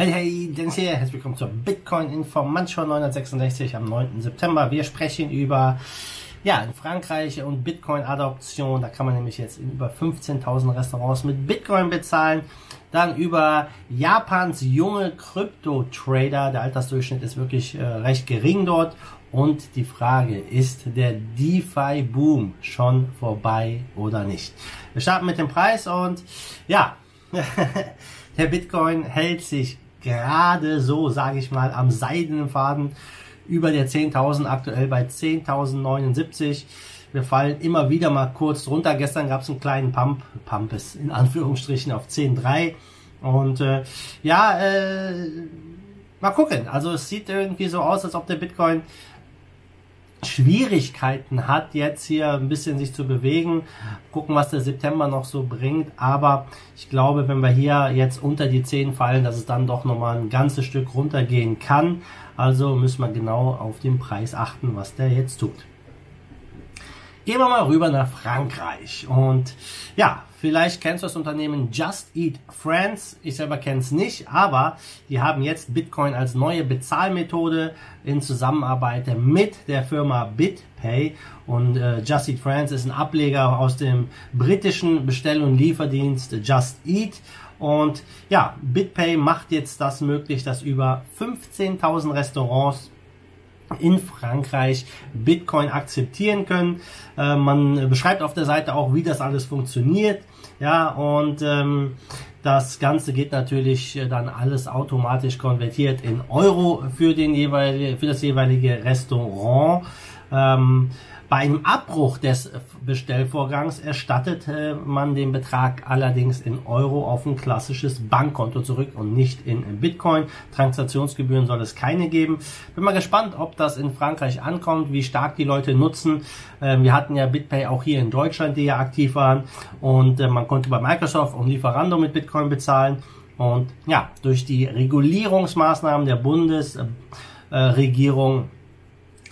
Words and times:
Hey, 0.00 0.12
hey, 0.12 0.54
Dennis 0.56 0.76
hier. 0.76 0.90
Herzlich 0.90 1.14
willkommen 1.14 1.34
zur 1.34 1.48
Bitcoin 1.48 2.12
Information 2.12 2.86
966 2.86 3.74
am 3.74 3.86
9. 3.86 4.22
September. 4.22 4.70
Wir 4.70 4.84
sprechen 4.84 5.28
über, 5.28 5.80
ja, 6.44 6.60
in 6.60 6.72
Frankreich 6.72 7.42
und 7.42 7.64
Bitcoin-Adoption. 7.64 8.80
Da 8.80 8.90
kann 8.90 9.06
man 9.06 9.16
nämlich 9.16 9.38
jetzt 9.38 9.58
in 9.58 9.72
über 9.72 9.90
15.000 9.90 10.76
Restaurants 10.76 11.24
mit 11.24 11.48
Bitcoin 11.48 11.90
bezahlen. 11.90 12.42
Dann 12.92 13.16
über 13.16 13.66
Japans 13.90 14.60
junge 14.60 15.16
Krypto-Trader. 15.16 16.52
Der 16.52 16.62
Altersdurchschnitt 16.62 17.24
ist 17.24 17.36
wirklich 17.36 17.74
äh, 17.74 17.82
recht 17.82 18.28
gering 18.28 18.66
dort. 18.66 18.94
Und 19.32 19.74
die 19.74 19.82
Frage, 19.82 20.38
ist 20.38 20.82
der 20.94 21.14
DeFi-Boom 21.14 22.54
schon 22.60 23.08
vorbei 23.18 23.80
oder 23.96 24.22
nicht? 24.22 24.54
Wir 24.92 25.02
starten 25.02 25.26
mit 25.26 25.38
dem 25.38 25.48
Preis 25.48 25.88
und 25.88 26.22
ja, 26.68 26.94
der 28.38 28.46
Bitcoin 28.46 29.02
hält 29.02 29.42
sich 29.42 29.76
gerade 30.02 30.80
so, 30.80 31.08
sage 31.08 31.38
ich 31.38 31.50
mal, 31.50 31.72
am 31.72 31.90
seidenen 31.90 32.48
Faden 32.48 32.92
über 33.46 33.72
der 33.72 33.88
10.000, 33.88 34.46
aktuell 34.46 34.86
bei 34.86 35.02
10.079. 35.02 36.64
Wir 37.12 37.22
fallen 37.22 37.60
immer 37.60 37.88
wieder 37.88 38.10
mal 38.10 38.26
kurz 38.26 38.64
drunter. 38.64 38.94
Gestern 38.94 39.28
gab 39.28 39.40
es 39.40 39.48
einen 39.48 39.60
kleinen 39.60 39.92
Pump, 39.92 40.22
Pump 40.44 40.72
ist 40.74 40.96
in 40.96 41.10
Anführungsstrichen 41.10 41.90
auf 41.92 42.06
10.3. 42.06 42.74
Und 43.22 43.60
äh, 43.60 43.82
ja, 44.22 44.58
äh, 44.60 45.26
mal 46.20 46.30
gucken. 46.30 46.68
Also 46.68 46.92
es 46.92 47.08
sieht 47.08 47.28
irgendwie 47.28 47.68
so 47.68 47.80
aus, 47.80 48.04
als 48.04 48.14
ob 48.14 48.26
der 48.26 48.36
Bitcoin 48.36 48.82
Schwierigkeiten 50.24 51.46
hat, 51.46 51.74
jetzt 51.74 52.04
hier 52.04 52.32
ein 52.32 52.48
bisschen 52.48 52.78
sich 52.78 52.92
zu 52.92 53.06
bewegen. 53.06 53.62
Gucken, 54.10 54.34
was 54.34 54.50
der 54.50 54.60
September 54.60 55.06
noch 55.08 55.24
so 55.24 55.44
bringt. 55.44 55.92
Aber 55.96 56.46
ich 56.76 56.90
glaube, 56.90 57.28
wenn 57.28 57.40
wir 57.40 57.50
hier 57.50 57.90
jetzt 57.94 58.22
unter 58.22 58.46
die 58.46 58.62
10 58.62 58.94
fallen, 58.94 59.24
dass 59.24 59.36
es 59.36 59.46
dann 59.46 59.66
doch 59.66 59.84
nochmal 59.84 60.18
ein 60.18 60.28
ganzes 60.28 60.64
Stück 60.64 60.94
runtergehen 60.94 61.58
kann. 61.58 62.02
Also 62.36 62.74
müssen 62.74 63.02
wir 63.02 63.12
genau 63.12 63.52
auf 63.54 63.80
den 63.80 63.98
Preis 63.98 64.34
achten, 64.34 64.74
was 64.74 64.94
der 64.94 65.08
jetzt 65.08 65.38
tut. 65.38 65.64
Gehen 67.24 67.38
wir 67.38 67.48
mal 67.48 67.64
rüber 67.64 67.90
nach 67.90 68.08
Frankreich. 68.08 69.06
Und 69.08 69.54
ja, 69.96 70.22
vielleicht 70.40 70.80
kennst 70.80 71.02
du 71.02 71.06
das 71.06 71.16
Unternehmen 71.16 71.68
Just 71.72 72.14
Eat 72.14 72.38
Friends. 72.48 73.18
Ich 73.22 73.36
selber 73.36 73.58
kenne 73.58 73.80
es 73.80 73.90
nicht, 73.90 74.28
aber 74.28 74.76
die 75.08 75.20
haben 75.20 75.42
jetzt 75.42 75.74
Bitcoin 75.74 76.14
als 76.14 76.34
neue 76.34 76.64
Bezahlmethode 76.64 77.74
in 78.04 78.22
Zusammenarbeit 78.22 79.18
mit 79.18 79.56
der 79.68 79.82
Firma 79.82 80.24
BitPay. 80.24 81.14
Und 81.46 81.76
äh, 81.76 82.00
Just 82.00 82.28
Eat 82.28 82.38
Friends 82.38 82.72
ist 82.72 82.86
ein 82.86 82.92
Ableger 82.92 83.58
aus 83.58 83.76
dem 83.76 84.08
britischen 84.32 85.06
Bestell- 85.06 85.42
und 85.42 85.58
Lieferdienst 85.58 86.32
Just 86.42 86.78
Eat. 86.86 87.20
Und 87.58 88.02
ja, 88.28 88.56
BitPay 88.62 89.16
macht 89.16 89.50
jetzt 89.50 89.80
das 89.80 90.00
möglich, 90.00 90.44
dass 90.44 90.62
über 90.62 91.02
15.000 91.18 92.14
Restaurants 92.14 92.90
in 93.78 93.98
Frankreich 93.98 94.86
Bitcoin 95.12 95.68
akzeptieren 95.68 96.46
können. 96.46 96.80
Äh, 97.16 97.36
man 97.36 97.88
beschreibt 97.88 98.22
auf 98.22 98.34
der 98.34 98.44
Seite 98.44 98.74
auch, 98.74 98.94
wie 98.94 99.02
das 99.02 99.20
alles 99.20 99.44
funktioniert. 99.44 100.22
Ja, 100.60 100.88
und 100.88 101.40
ähm, 101.42 101.96
das 102.42 102.78
Ganze 102.78 103.12
geht 103.12 103.32
natürlich 103.32 103.96
äh, 103.96 104.08
dann 104.08 104.28
alles 104.28 104.68
automatisch 104.68 105.38
konvertiert 105.38 106.00
in 106.02 106.20
Euro 106.28 106.84
für, 106.96 107.14
den 107.14 107.34
jeweilige, 107.34 107.96
für 107.96 108.06
das 108.06 108.22
jeweilige 108.22 108.84
Restaurant. 108.84 109.84
Ähm, 110.30 110.90
bei 111.28 111.36
einem 111.36 111.60
Abbruch 111.64 112.16
des 112.16 112.50
Bestellvorgangs 112.84 113.80
erstattet 113.80 114.48
äh, 114.48 114.74
man 114.74 115.14
den 115.14 115.30
Betrag 115.30 115.82
allerdings 115.86 116.40
in 116.40 116.60
Euro 116.64 117.06
auf 117.06 117.26
ein 117.26 117.36
klassisches 117.36 118.00
Bankkonto 118.00 118.62
zurück 118.62 118.92
und 118.94 119.12
nicht 119.12 119.46
in 119.46 119.78
Bitcoin. 119.78 120.24
Transaktionsgebühren 120.54 121.46
soll 121.46 121.60
es 121.60 121.74
keine 121.74 122.08
geben. 122.08 122.38
Bin 122.74 122.82
mal 122.82 122.94
gespannt, 122.94 123.34
ob 123.38 123.56
das 123.56 123.76
in 123.76 123.92
Frankreich 123.92 124.42
ankommt, 124.42 124.90
wie 124.90 125.02
stark 125.02 125.36
die 125.36 125.44
Leute 125.44 125.74
nutzen. 125.74 126.22
Ähm, 126.62 126.82
wir 126.82 126.94
hatten 126.94 127.14
ja 127.14 127.26
BitPay 127.26 127.66
auch 127.66 127.82
hier 127.82 128.00
in 128.00 128.10
Deutschland, 128.10 128.56
die 128.56 128.64
ja 128.64 128.78
aktiv 128.78 129.14
waren 129.14 129.42
und 129.82 130.20
äh, 130.20 130.28
man 130.28 130.48
konnte 130.48 130.70
bei 130.70 130.80
Microsoft 130.80 131.34
und 131.34 131.48
Lieferando 131.48 131.98
mit 131.98 132.14
Bitcoin 132.14 132.48
bezahlen. 132.48 133.02
Und 133.36 133.66
ja, 133.86 134.08
durch 134.22 134.46
die 134.46 134.64
Regulierungsmaßnahmen 134.64 136.06
der 136.06 136.16
Bundesregierung 136.16 138.48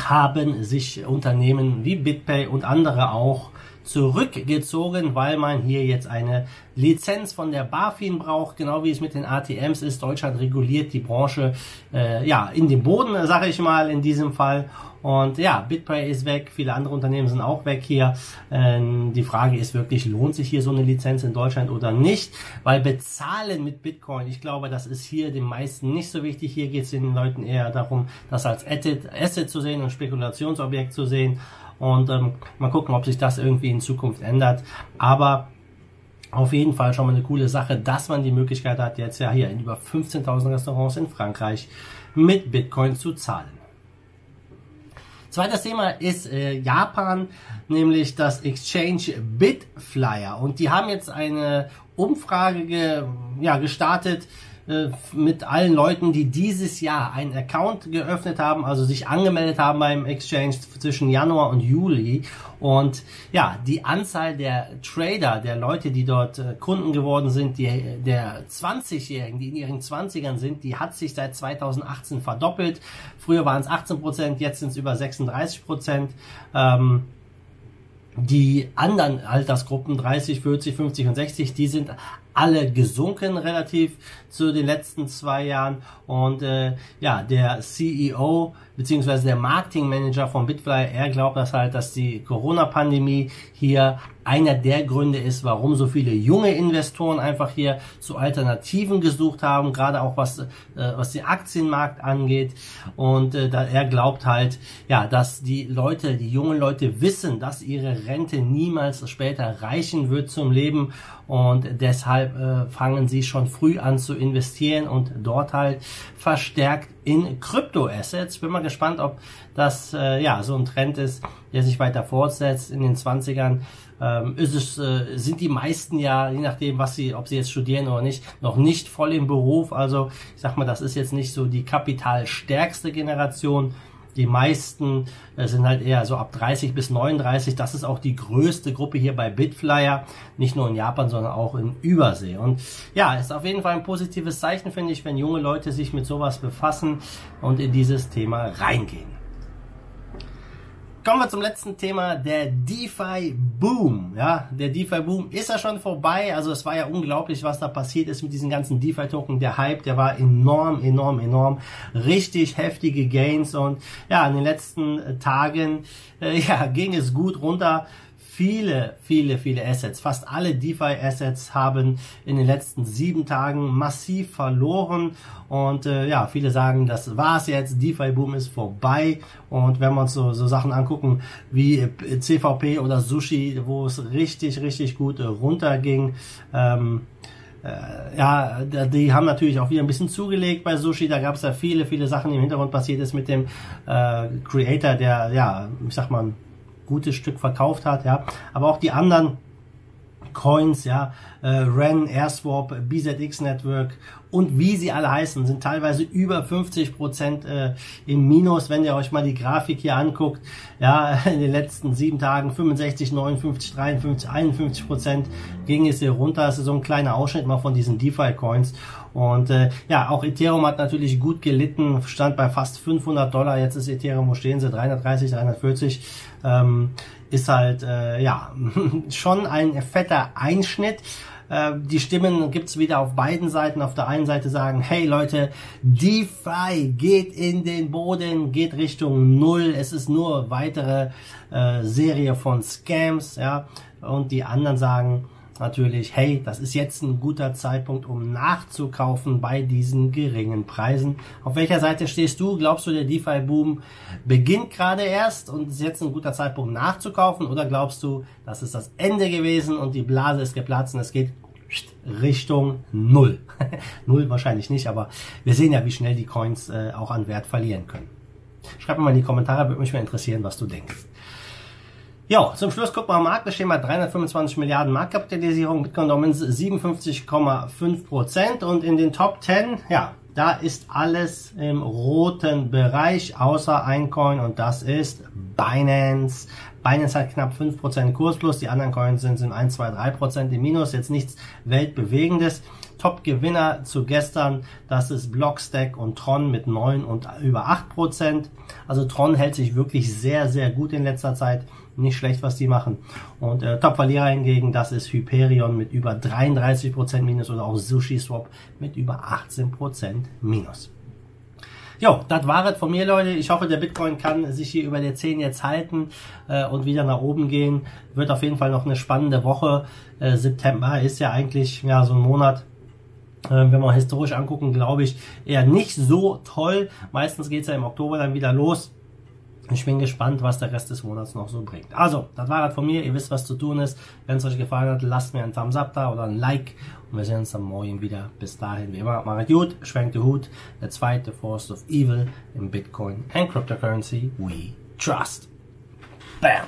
haben 0.04 0.64
sich 0.64 1.06
Unternehmen 1.06 1.84
wie 1.84 1.96
BitPay 1.96 2.46
und 2.46 2.64
andere 2.64 3.12
auch 3.12 3.50
zurückgezogen, 3.86 5.14
weil 5.14 5.36
man 5.36 5.62
hier 5.62 5.84
jetzt 5.84 6.08
eine 6.08 6.46
Lizenz 6.74 7.32
von 7.32 7.52
der 7.52 7.64
BaFin 7.64 8.18
braucht, 8.18 8.56
genau 8.56 8.84
wie 8.84 8.90
es 8.90 9.00
mit 9.00 9.14
den 9.14 9.24
ATMs 9.24 9.82
ist. 9.82 10.02
Deutschland 10.02 10.38
reguliert 10.40 10.92
die 10.92 10.98
Branche 10.98 11.54
äh, 11.94 12.26
ja 12.28 12.50
in 12.52 12.68
den 12.68 12.82
Boden, 12.82 13.26
sage 13.26 13.46
ich 13.46 13.58
mal 13.58 13.90
in 13.90 14.02
diesem 14.02 14.32
Fall. 14.32 14.68
Und 15.06 15.38
ja, 15.38 15.60
BitPay 15.60 16.10
ist 16.10 16.24
weg, 16.24 16.50
viele 16.52 16.74
andere 16.74 16.92
Unternehmen 16.92 17.28
sind 17.28 17.40
auch 17.40 17.64
weg 17.64 17.84
hier. 17.84 18.14
Ähm, 18.50 19.12
die 19.12 19.22
Frage 19.22 19.56
ist 19.56 19.72
wirklich, 19.72 20.04
lohnt 20.04 20.34
sich 20.34 20.48
hier 20.48 20.62
so 20.62 20.70
eine 20.72 20.82
Lizenz 20.82 21.22
in 21.22 21.32
Deutschland 21.32 21.70
oder 21.70 21.92
nicht? 21.92 22.34
Weil 22.64 22.80
bezahlen 22.80 23.62
mit 23.62 23.82
Bitcoin, 23.82 24.26
ich 24.26 24.40
glaube, 24.40 24.68
das 24.68 24.88
ist 24.88 25.04
hier 25.04 25.30
den 25.30 25.44
meisten 25.44 25.94
nicht 25.94 26.10
so 26.10 26.24
wichtig. 26.24 26.52
Hier 26.52 26.66
geht 26.66 26.82
es 26.82 26.90
den 26.90 27.14
Leuten 27.14 27.44
eher 27.44 27.70
darum, 27.70 28.08
das 28.30 28.46
als 28.46 28.66
Asset, 28.66 29.48
zu 29.48 29.60
sehen 29.60 29.80
und 29.80 29.90
Spekulationsobjekt 29.90 30.92
zu 30.92 31.06
sehen. 31.06 31.38
Und 31.78 32.10
ähm, 32.10 32.32
mal 32.58 32.72
gucken, 32.72 32.92
ob 32.92 33.04
sich 33.04 33.16
das 33.16 33.38
irgendwie 33.38 33.70
in 33.70 33.80
Zukunft 33.80 34.22
ändert. 34.22 34.64
Aber 34.98 35.46
auf 36.32 36.52
jeden 36.52 36.72
Fall 36.72 36.92
schon 36.94 37.06
mal 37.06 37.14
eine 37.14 37.22
coole 37.22 37.48
Sache, 37.48 37.76
dass 37.76 38.08
man 38.08 38.24
die 38.24 38.32
Möglichkeit 38.32 38.80
hat, 38.80 38.98
jetzt 38.98 39.20
ja 39.20 39.30
hier 39.30 39.50
in 39.50 39.60
über 39.60 39.78
15.000 39.78 40.50
Restaurants 40.50 40.96
in 40.96 41.06
Frankreich 41.06 41.68
mit 42.16 42.50
Bitcoin 42.50 42.96
zu 42.96 43.12
zahlen. 43.12 43.55
Zweites 45.36 45.64
Thema 45.64 45.90
ist 45.90 46.32
äh, 46.32 46.52
Japan, 46.52 47.28
nämlich 47.68 48.14
das 48.14 48.40
Exchange 48.40 49.20
Bitflyer. 49.20 50.40
Und 50.40 50.58
die 50.60 50.70
haben 50.70 50.88
jetzt 50.88 51.10
eine 51.10 51.68
Umfrage 51.94 52.64
ge, 52.64 53.02
ja, 53.42 53.58
gestartet, 53.58 54.26
äh, 54.68 54.88
mit 55.12 55.44
allen 55.44 55.74
Leuten, 55.74 56.12
die 56.12 56.24
dieses 56.24 56.80
Jahr 56.80 57.12
einen 57.12 57.36
Account 57.36 57.92
geöffnet 57.92 58.40
haben, 58.40 58.64
also 58.64 58.84
sich 58.84 59.06
angemeldet 59.06 59.60
haben 59.60 59.78
beim 59.78 60.06
Exchange 60.06 60.56
zwischen 60.80 61.08
Januar 61.08 61.50
und 61.50 61.60
Juli. 61.60 62.22
Und 62.58 63.04
ja, 63.30 63.58
die 63.64 63.84
Anzahl 63.84 64.36
der 64.36 64.80
Trader, 64.82 65.40
der 65.40 65.54
Leute, 65.54 65.92
die 65.92 66.04
dort 66.04 66.40
äh, 66.40 66.56
Kunden 66.58 66.92
geworden 66.92 67.30
sind, 67.30 67.58
die, 67.58 67.68
der 68.04 68.44
20-Jährigen, 68.48 69.38
die 69.38 69.50
in 69.50 69.56
ihren 69.56 69.80
20ern 69.80 70.38
sind, 70.38 70.64
die 70.64 70.74
hat 70.74 70.96
sich 70.96 71.14
seit 71.14 71.36
2018 71.36 72.20
verdoppelt. 72.20 72.80
Früher 73.18 73.44
waren 73.44 73.60
es 73.60 73.68
18 73.68 74.00
Prozent, 74.00 74.40
jetzt 74.40 74.58
sind 74.58 74.70
es 74.70 74.76
über 74.76 74.96
36 74.96 75.64
Prozent. 75.64 76.10
Ähm, 76.54 77.04
die 78.16 78.70
anderen 78.74 79.20
Altersgruppen 79.20 79.96
30, 79.96 80.40
40, 80.40 80.74
50 80.74 81.06
und 81.06 81.14
60, 81.14 81.54
die 81.54 81.68
sind 81.68 81.90
alle 82.36 82.70
gesunken 82.70 83.36
relativ 83.38 83.96
zu 84.28 84.52
den 84.52 84.66
letzten 84.66 85.08
zwei 85.08 85.46
Jahren. 85.46 85.82
Und 86.06 86.42
äh, 86.42 86.76
ja, 87.00 87.22
der 87.22 87.60
CEO 87.60 88.54
beziehungsweise 88.76 89.26
der 89.26 89.36
Marketingmanager 89.36 90.28
von 90.28 90.46
Bitfly, 90.46 90.88
er 90.92 91.08
glaubt 91.08 91.36
das 91.36 91.52
halt, 91.52 91.74
dass 91.74 91.92
die 91.92 92.22
Corona-Pandemie 92.22 93.30
hier 93.54 93.98
einer 94.26 94.54
der 94.54 94.82
Gründe 94.82 95.18
ist, 95.18 95.44
warum 95.44 95.76
so 95.76 95.86
viele 95.86 96.12
junge 96.12 96.52
Investoren 96.52 97.20
einfach 97.20 97.50
hier 97.50 97.78
zu 98.00 98.16
Alternativen 98.16 99.00
gesucht 99.00 99.42
haben, 99.42 99.72
gerade 99.72 100.02
auch 100.02 100.16
was, 100.16 100.40
äh, 100.40 100.46
was 100.74 101.12
den 101.12 101.24
Aktienmarkt 101.24 102.02
angeht. 102.02 102.54
Und 102.96 103.34
äh, 103.34 103.48
da 103.48 103.64
er 103.64 103.84
glaubt 103.84 104.26
halt, 104.26 104.58
ja, 104.88 105.06
dass 105.06 105.42
die 105.42 105.64
Leute, 105.64 106.16
die 106.16 106.28
jungen 106.28 106.58
Leute 106.58 107.00
wissen, 107.00 107.38
dass 107.38 107.62
ihre 107.62 108.06
Rente 108.06 108.38
niemals 108.38 109.08
später 109.08 109.62
reichen 109.62 110.10
wird 110.10 110.28
zum 110.30 110.50
Leben 110.50 110.92
und 111.26 111.80
deshalb 111.80 112.36
äh, 112.36 112.70
fangen 112.70 113.08
sie 113.08 113.22
schon 113.22 113.48
früh 113.48 113.78
an 113.78 113.98
zu 113.98 114.14
investieren 114.14 114.86
und 114.86 115.12
dort 115.22 115.52
halt 115.52 115.82
verstärkt 116.16 116.88
in 117.04 117.40
Kryptoassets. 117.40 118.38
Bin 118.38 118.50
mal 118.50 118.62
gespannt, 118.62 119.00
ob 119.00 119.18
das 119.54 119.92
äh, 119.92 120.22
ja 120.22 120.42
so 120.44 120.56
ein 120.56 120.64
Trend 120.64 120.98
ist, 120.98 121.24
der 121.52 121.64
sich 121.64 121.80
weiter 121.80 122.04
fortsetzt. 122.04 122.70
In 122.70 122.80
den 122.80 122.94
20ern 122.94 123.60
ähm, 124.00 124.34
ist 124.36 124.54
es, 124.54 124.78
äh, 124.78 125.16
sind 125.16 125.40
die 125.40 125.48
meisten 125.48 125.98
ja, 125.98 126.30
je 126.30 126.40
nachdem, 126.40 126.78
was 126.78 126.96
sie, 126.96 127.14
ob 127.14 127.28
sie 127.28 127.36
jetzt 127.36 127.50
studieren 127.50 127.88
oder 127.88 128.02
nicht, 128.02 128.22
noch 128.40 128.56
nicht 128.56 128.88
voll 128.88 129.12
im 129.12 129.26
Beruf. 129.26 129.72
Also 129.72 130.10
ich 130.34 130.42
sag 130.42 130.56
mal, 130.56 130.64
das 130.64 130.80
ist 130.80 130.94
jetzt 130.94 131.12
nicht 131.12 131.32
so 131.32 131.46
die 131.46 131.64
kapitalstärkste 131.64 132.92
Generation. 132.92 133.74
Die 134.16 134.26
meisten 134.26 135.04
äh, 135.36 135.46
sind 135.46 135.66
halt 135.66 135.82
eher 135.82 136.06
so 136.06 136.16
ab 136.16 136.32
30 136.32 136.74
bis 136.74 136.88
39. 136.90 137.54
Das 137.54 137.74
ist 137.74 137.84
auch 137.84 137.98
die 137.98 138.16
größte 138.16 138.72
Gruppe 138.72 138.98
hier 138.98 139.14
bei 139.14 139.30
Bitflyer. 139.30 140.04
Nicht 140.38 140.56
nur 140.56 140.68
in 140.68 140.74
Japan, 140.74 141.08
sondern 141.10 141.32
auch 141.32 141.54
in 141.54 141.76
Übersee. 141.82 142.36
Und 142.36 142.60
ja, 142.94 143.14
ist 143.14 143.32
auf 143.32 143.44
jeden 143.44 143.62
Fall 143.62 143.74
ein 143.74 143.82
positives 143.82 144.40
Zeichen, 144.40 144.72
finde 144.72 144.92
ich, 144.92 145.04
wenn 145.04 145.18
junge 145.18 145.40
Leute 145.40 145.70
sich 145.70 145.92
mit 145.92 146.06
sowas 146.06 146.38
befassen 146.38 146.98
und 147.42 147.60
in 147.60 147.72
dieses 147.72 148.08
Thema 148.08 148.46
reingehen. 148.46 149.15
Kommen 151.06 151.20
wir 151.20 151.28
zum 151.28 151.40
letzten 151.40 151.76
Thema, 151.76 152.16
der 152.16 152.46
DeFi 152.46 153.32
Boom. 153.60 154.14
Ja, 154.16 154.48
der 154.50 154.70
DeFi 154.70 155.02
Boom 155.02 155.30
ist 155.30 155.48
ja 155.48 155.56
schon 155.56 155.78
vorbei. 155.78 156.34
Also 156.34 156.50
es 156.50 156.66
war 156.66 156.74
ja 156.74 156.86
unglaublich, 156.86 157.44
was 157.44 157.60
da 157.60 157.68
passiert 157.68 158.08
ist 158.08 158.24
mit 158.24 158.32
diesen 158.32 158.50
ganzen 158.50 158.80
DeFi 158.80 159.06
Token. 159.06 159.38
Der 159.38 159.56
Hype, 159.56 159.84
der 159.84 159.96
war 159.96 160.18
enorm, 160.18 160.82
enorm, 160.82 161.20
enorm. 161.20 161.60
Richtig 161.94 162.56
heftige 162.56 163.06
Gains 163.06 163.54
und 163.54 163.80
ja, 164.08 164.26
in 164.26 164.34
den 164.34 164.42
letzten 164.42 165.20
Tagen 165.20 165.84
äh, 166.20 166.38
ja, 166.48 166.66
ging 166.66 166.92
es 166.92 167.14
gut 167.14 167.40
runter 167.40 167.86
viele, 168.36 168.96
viele, 169.00 169.38
viele 169.38 169.66
Assets, 169.66 169.98
fast 169.98 170.28
alle 170.28 170.54
DeFi-Assets 170.54 171.54
haben 171.54 171.98
in 172.26 172.36
den 172.36 172.46
letzten 172.46 172.84
sieben 172.84 173.24
Tagen 173.24 173.70
massiv 173.70 174.34
verloren. 174.34 175.12
Und 175.48 175.86
äh, 175.86 176.06
ja, 176.06 176.26
viele 176.26 176.50
sagen, 176.50 176.84
das 176.84 177.16
war's 177.16 177.46
jetzt, 177.46 177.82
DeFi-Boom 177.82 178.34
ist 178.34 178.48
vorbei. 178.48 179.20
Und 179.48 179.80
wenn 179.80 179.94
wir 179.94 180.02
uns 180.02 180.12
so, 180.12 180.34
so 180.34 180.46
Sachen 180.46 180.72
angucken 180.72 181.22
wie 181.50 181.78
äh, 181.78 182.20
CVP 182.20 182.78
oder 182.78 183.00
Sushi, 183.00 183.58
wo 183.64 183.86
es 183.86 184.12
richtig, 184.12 184.60
richtig 184.60 184.98
gut 184.98 185.18
äh, 185.18 185.24
runterging, 185.24 186.14
ähm, 186.52 187.06
äh, 187.64 188.18
ja, 188.18 188.64
die 188.64 189.14
haben 189.14 189.24
natürlich 189.24 189.58
auch 189.58 189.70
wieder 189.70 189.82
ein 189.82 189.86
bisschen 189.86 190.10
zugelegt 190.10 190.62
bei 190.62 190.76
Sushi. 190.76 191.08
Da 191.08 191.20
gab 191.20 191.36
es 191.36 191.42
ja 191.42 191.54
viele, 191.54 191.86
viele 191.86 192.06
Sachen, 192.06 192.30
die 192.30 192.36
im 192.36 192.42
Hintergrund 192.42 192.70
passiert 192.70 193.00
ist 193.00 193.14
mit 193.14 193.28
dem 193.28 193.46
äh, 193.86 194.28
Creator, 194.44 194.94
der, 194.94 195.30
ja, 195.32 195.70
ich 195.88 195.94
sag 195.94 196.10
mal, 196.10 196.34
gutes 196.86 197.14
Stück 197.14 197.38
verkauft 197.38 197.84
hat, 197.84 198.04
ja. 198.04 198.24
Aber 198.52 198.68
auch 198.68 198.78
die 198.78 198.90
anderen 198.90 199.38
Coins, 200.36 200.84
ja, 200.84 201.14
äh, 201.40 201.48
Ren, 201.48 202.06
AirSwap, 202.06 202.88
BZX 202.88 203.40
Network 203.40 203.96
und 204.30 204.58
wie 204.58 204.76
sie 204.76 204.92
alle 204.92 205.10
heißen, 205.10 205.46
sind 205.46 205.62
teilweise 205.62 206.02
über 206.02 206.42
50 206.42 206.94
Prozent 206.94 207.46
äh, 207.46 207.74
im 208.04 208.28
Minus, 208.28 208.68
wenn 208.68 208.84
ihr 208.84 208.94
euch 208.94 209.10
mal 209.10 209.22
die 209.22 209.32
Grafik 209.32 209.80
hier 209.80 209.96
anguckt. 209.96 210.42
Ja, 210.78 211.18
in 211.24 211.40
den 211.40 211.52
letzten 211.52 211.94
sieben 211.94 212.18
Tagen 212.18 212.50
65, 212.50 213.12
59, 213.12 213.74
53, 213.74 214.28
51 214.28 214.86
Prozent 214.86 215.26
ging 215.64 215.88
es 215.88 216.00
hier 216.00 216.10
runter. 216.10 216.44
Das 216.44 216.58
ist 216.58 216.66
so 216.66 216.74
ein 216.74 216.82
kleiner 216.82 217.14
Ausschnitt 217.14 217.46
mal 217.46 217.56
von 217.56 217.72
diesen 217.72 217.96
DeFi-Coins. 217.96 218.74
Und 219.14 219.48
äh, 219.48 219.70
ja, 219.88 220.10
auch 220.10 220.22
Ethereum 220.22 220.66
hat 220.66 220.76
natürlich 220.76 221.18
gut 221.18 221.40
gelitten, 221.40 222.02
stand 222.04 222.36
bei 222.36 222.50
fast 222.50 222.78
500 222.78 223.32
Dollar. 223.32 223.58
Jetzt 223.58 223.76
ist 223.76 223.88
Ethereum, 223.88 224.28
wo 224.28 224.34
stehen 224.34 224.60
sie? 224.60 224.68
330, 224.68 225.30
340. 225.30 226.04
Ähm, 226.44 226.90
ist 227.36 227.48
halt 227.48 227.82
äh, 227.82 228.20
ja 228.20 228.50
schon 229.10 229.46
ein 229.46 229.80
fetter 229.82 230.30
Einschnitt. 230.34 231.02
Äh, 231.48 231.72
die 231.76 232.00
Stimmen 232.00 232.50
gibt's 232.50 232.78
wieder 232.78 232.98
auf 232.98 233.14
beiden 233.14 233.50
Seiten. 233.50 233.82
Auf 233.82 233.94
der 233.94 234.08
einen 234.08 234.24
Seite 234.24 234.48
sagen, 234.48 234.80
hey 234.80 235.06
Leute, 235.06 235.50
DeFi 235.82 236.94
geht 236.96 237.34
in 237.34 237.62
den 237.62 237.90
Boden, 237.90 238.52
geht 238.52 238.74
Richtung 238.74 239.38
Null. 239.38 239.74
Es 239.76 239.92
ist 239.92 240.08
nur 240.08 240.50
weitere 240.50 241.10
äh, 241.50 241.82
Serie 241.82 242.34
von 242.34 242.62
Scams, 242.62 243.36
ja. 243.36 243.68
Und 244.00 244.32
die 244.32 244.44
anderen 244.44 244.78
sagen, 244.78 245.26
natürlich, 245.60 246.16
hey, 246.16 246.42
das 246.44 246.58
ist 246.58 246.74
jetzt 246.74 247.02
ein 247.02 247.20
guter 247.20 247.52
Zeitpunkt, 247.54 248.06
um 248.06 248.32
nachzukaufen 248.32 249.40
bei 249.40 249.62
diesen 249.62 250.12
geringen 250.12 250.64
Preisen. 250.64 251.16
Auf 251.44 251.56
welcher 251.56 251.80
Seite 251.80 252.08
stehst 252.08 252.40
du? 252.40 252.56
Glaubst 252.56 252.86
du, 252.86 252.92
der 252.92 253.04
DeFi-Boom 253.04 253.82
beginnt 254.24 254.70
gerade 254.70 255.02
erst 255.02 255.50
und 255.50 255.68
ist 255.68 255.80
jetzt 255.80 256.02
ein 256.02 256.12
guter 256.12 256.32
Zeitpunkt 256.32 256.72
nachzukaufen? 256.72 257.46
Oder 257.46 257.66
glaubst 257.66 258.02
du, 258.02 258.24
das 258.44 258.62
ist 258.62 258.74
das 258.74 258.90
Ende 258.96 259.30
gewesen 259.30 259.76
und 259.76 259.94
die 259.94 260.02
Blase 260.02 260.42
ist 260.42 260.54
geplatzt 260.54 260.94
und 260.94 261.00
es 261.00 261.12
geht 261.12 261.32
Richtung 262.04 262.84
Null? 262.92 263.38
Null 264.06 264.28
wahrscheinlich 264.30 264.70
nicht, 264.70 264.86
aber 264.88 265.08
wir 265.44 265.54
sehen 265.54 265.72
ja, 265.72 265.84
wie 265.84 265.90
schnell 265.90 266.14
die 266.14 266.26
Coins 266.26 266.68
äh, 266.68 266.92
auch 266.94 267.10
an 267.10 267.26
Wert 267.26 267.46
verlieren 267.46 267.86
können. 267.86 268.08
Schreib 268.78 268.98
mir 268.98 269.04
mal 269.04 269.10
in 269.10 269.16
die 269.16 269.22
Kommentare, 269.22 269.68
würde 269.68 269.80
mich 269.80 269.92
mal 269.92 270.00
interessieren, 270.00 270.42
was 270.42 270.56
du 270.58 270.66
denkst. 270.66 271.06
Ja, 272.28 272.52
zum 272.56 272.72
Schluss 272.72 272.92
gucken 272.92 273.10
wir 273.10 273.18
am 273.18 273.22
Markt. 273.22 273.46
Da 273.46 273.52
stehen 273.52 273.68
wir 273.68 273.78
325 273.78 274.56
Milliarden 274.56 274.92
Marktkapitalisierung, 274.92 275.84
Bitcoin 275.84 276.08
Dominance 276.08 276.44
57,5 276.44 278.04
Prozent 278.04 278.64
und 278.64 278.82
in 278.82 278.96
den 278.96 279.12
Top 279.12 279.44
10, 279.44 279.78
ja, 279.88 280.12
da 280.34 280.50
ist 280.50 280.86
alles 280.88 281.52
im 281.56 281.82
roten 281.82 282.72
Bereich, 282.72 283.38
außer 283.38 283.84
ein 283.84 284.10
Coin 284.10 284.40
und 284.40 284.58
das 284.58 284.82
ist 284.82 285.22
Binance. 285.56 286.48
Binance 286.82 287.16
hat 287.16 287.32
knapp 287.32 287.52
5% 287.52 288.12
Kurs 288.12 288.36
plus, 288.36 288.58
die 288.58 288.68
anderen 288.68 288.90
Coins 288.90 289.22
sind, 289.22 289.38
sind 289.38 289.52
1, 289.52 289.74
2, 289.76 289.90
3% 289.90 290.50
im 290.50 290.60
Minus, 290.60 290.92
jetzt 290.94 291.10
nichts 291.10 291.36
weltbewegendes. 291.64 292.60
Top-Gewinner 292.98 293.84
zu 293.84 294.04
gestern, 294.04 294.62
das 294.88 295.10
ist 295.10 295.32
Blockstack 295.32 295.96
und 295.96 296.16
Tron 296.16 296.50
mit 296.50 296.66
9 296.66 297.04
und 297.04 297.28
über 297.42 297.66
8%. 297.68 298.46
Also 298.88 299.04
Tron 299.04 299.34
hält 299.34 299.54
sich 299.54 299.74
wirklich 299.74 300.12
sehr, 300.12 300.48
sehr 300.48 300.70
gut 300.70 300.92
in 300.92 301.04
letzter 301.04 301.34
Zeit 301.34 301.64
nicht 301.96 302.16
schlecht, 302.16 302.42
was 302.42 302.56
die 302.56 302.68
machen. 302.68 302.98
Und 303.40 303.62
äh, 303.62 303.80
Top-Verlierer 303.80 304.26
hingegen, 304.26 304.72
das 304.72 304.92
ist 304.92 305.12
Hyperion 305.12 305.76
mit 305.76 305.92
über 305.92 306.12
33% 306.12 307.22
Minus 307.22 307.50
oder 307.50 307.64
auch 307.64 307.76
Sushi 307.76 308.18
Swap 308.18 308.48
mit 308.78 308.96
über 308.96 309.24
18% 309.24 310.24
Minus. 310.40 310.90
Jo, 311.98 312.20
das 312.28 312.46
war 312.46 312.66
es 312.70 312.76
von 312.76 312.90
mir, 312.90 313.06
Leute. 313.06 313.30
Ich 313.30 313.48
hoffe, 313.48 313.66
der 313.66 313.78
Bitcoin 313.78 314.18
kann 314.18 314.52
sich 314.52 314.68
hier 314.68 314.84
über 314.84 315.00
der 315.00 315.14
10 315.14 315.40
jetzt 315.40 315.62
halten 315.62 316.10
äh, 316.46 316.66
und 316.66 316.84
wieder 316.84 317.04
nach 317.04 317.22
oben 317.22 317.48
gehen. 317.48 317.86
Wird 318.14 318.30
auf 318.30 318.42
jeden 318.42 318.58
Fall 318.58 318.70
noch 318.70 318.84
eine 318.84 318.96
spannende 318.96 319.44
Woche. 319.44 319.86
Äh, 320.20 320.36
September 320.36 321.00
ist 321.00 321.18
ja 321.20 321.30
eigentlich 321.30 321.82
ja 321.82 322.04
so 322.04 322.12
ein 322.12 322.20
Monat, 322.20 322.64
wenn 323.48 323.80
wir 323.80 323.92
historisch 323.92 324.32
angucken, 324.32 324.72
glaube 324.72 325.02
ich, 325.02 325.16
eher 325.44 325.66
nicht 325.66 325.94
so 325.94 326.40
toll. 326.44 326.88
Meistens 327.12 327.48
geht 327.48 327.62
es 327.62 327.68
ja 327.68 327.74
im 327.74 327.84
Oktober 327.84 328.18
dann 328.18 328.34
wieder 328.34 328.52
los. 328.52 328.92
Ich 329.72 329.84
bin 329.84 329.98
gespannt, 329.98 330.42
was 330.42 330.58
der 330.58 330.70
Rest 330.72 330.90
des 330.90 331.02
Monats 331.02 331.34
noch 331.34 331.48
so 331.48 331.62
bringt. 331.62 331.92
Also, 331.92 332.28
das 332.36 332.48
war 332.48 332.66
das 332.66 332.74
von 332.74 332.86
mir. 332.86 333.02
Ihr 333.02 333.12
wisst, 333.14 333.32
was 333.32 333.44
zu 333.44 333.56
tun 333.56 333.80
ist. 333.80 333.98
Wenn 334.26 334.36
es 334.36 334.44
euch 334.44 334.56
gefallen 334.56 334.90
hat, 334.90 335.02
lasst 335.02 335.34
mir 335.34 335.42
einen 335.42 335.52
Thumbs 335.52 335.74
up 335.74 335.92
da 335.92 336.12
oder 336.12 336.24
ein 336.24 336.38
Like. 336.38 336.74
Und 337.10 337.18
wir 337.18 337.24
sehen 337.24 337.38
uns 337.38 337.54
am 337.54 337.62
Morgen 337.62 338.00
wieder. 338.00 338.30
Bis 338.38 338.56
dahin, 338.58 338.92
wie 338.92 338.98
immer, 338.98 339.24
macht 339.24 339.48
gut, 339.48 339.76
schwenkt 339.82 340.14
den 340.14 340.22
Hut. 340.22 340.48
Der 340.80 340.90
zweite 340.90 341.32
Force 341.32 341.72
of 341.72 341.82
Evil 341.88 342.28
in 342.54 342.70
Bitcoin 342.70 343.24
and 343.34 343.50
Cryptocurrency 343.50 344.30
we 344.38 344.74
trust. 344.98 345.48
Bam! 346.40 346.66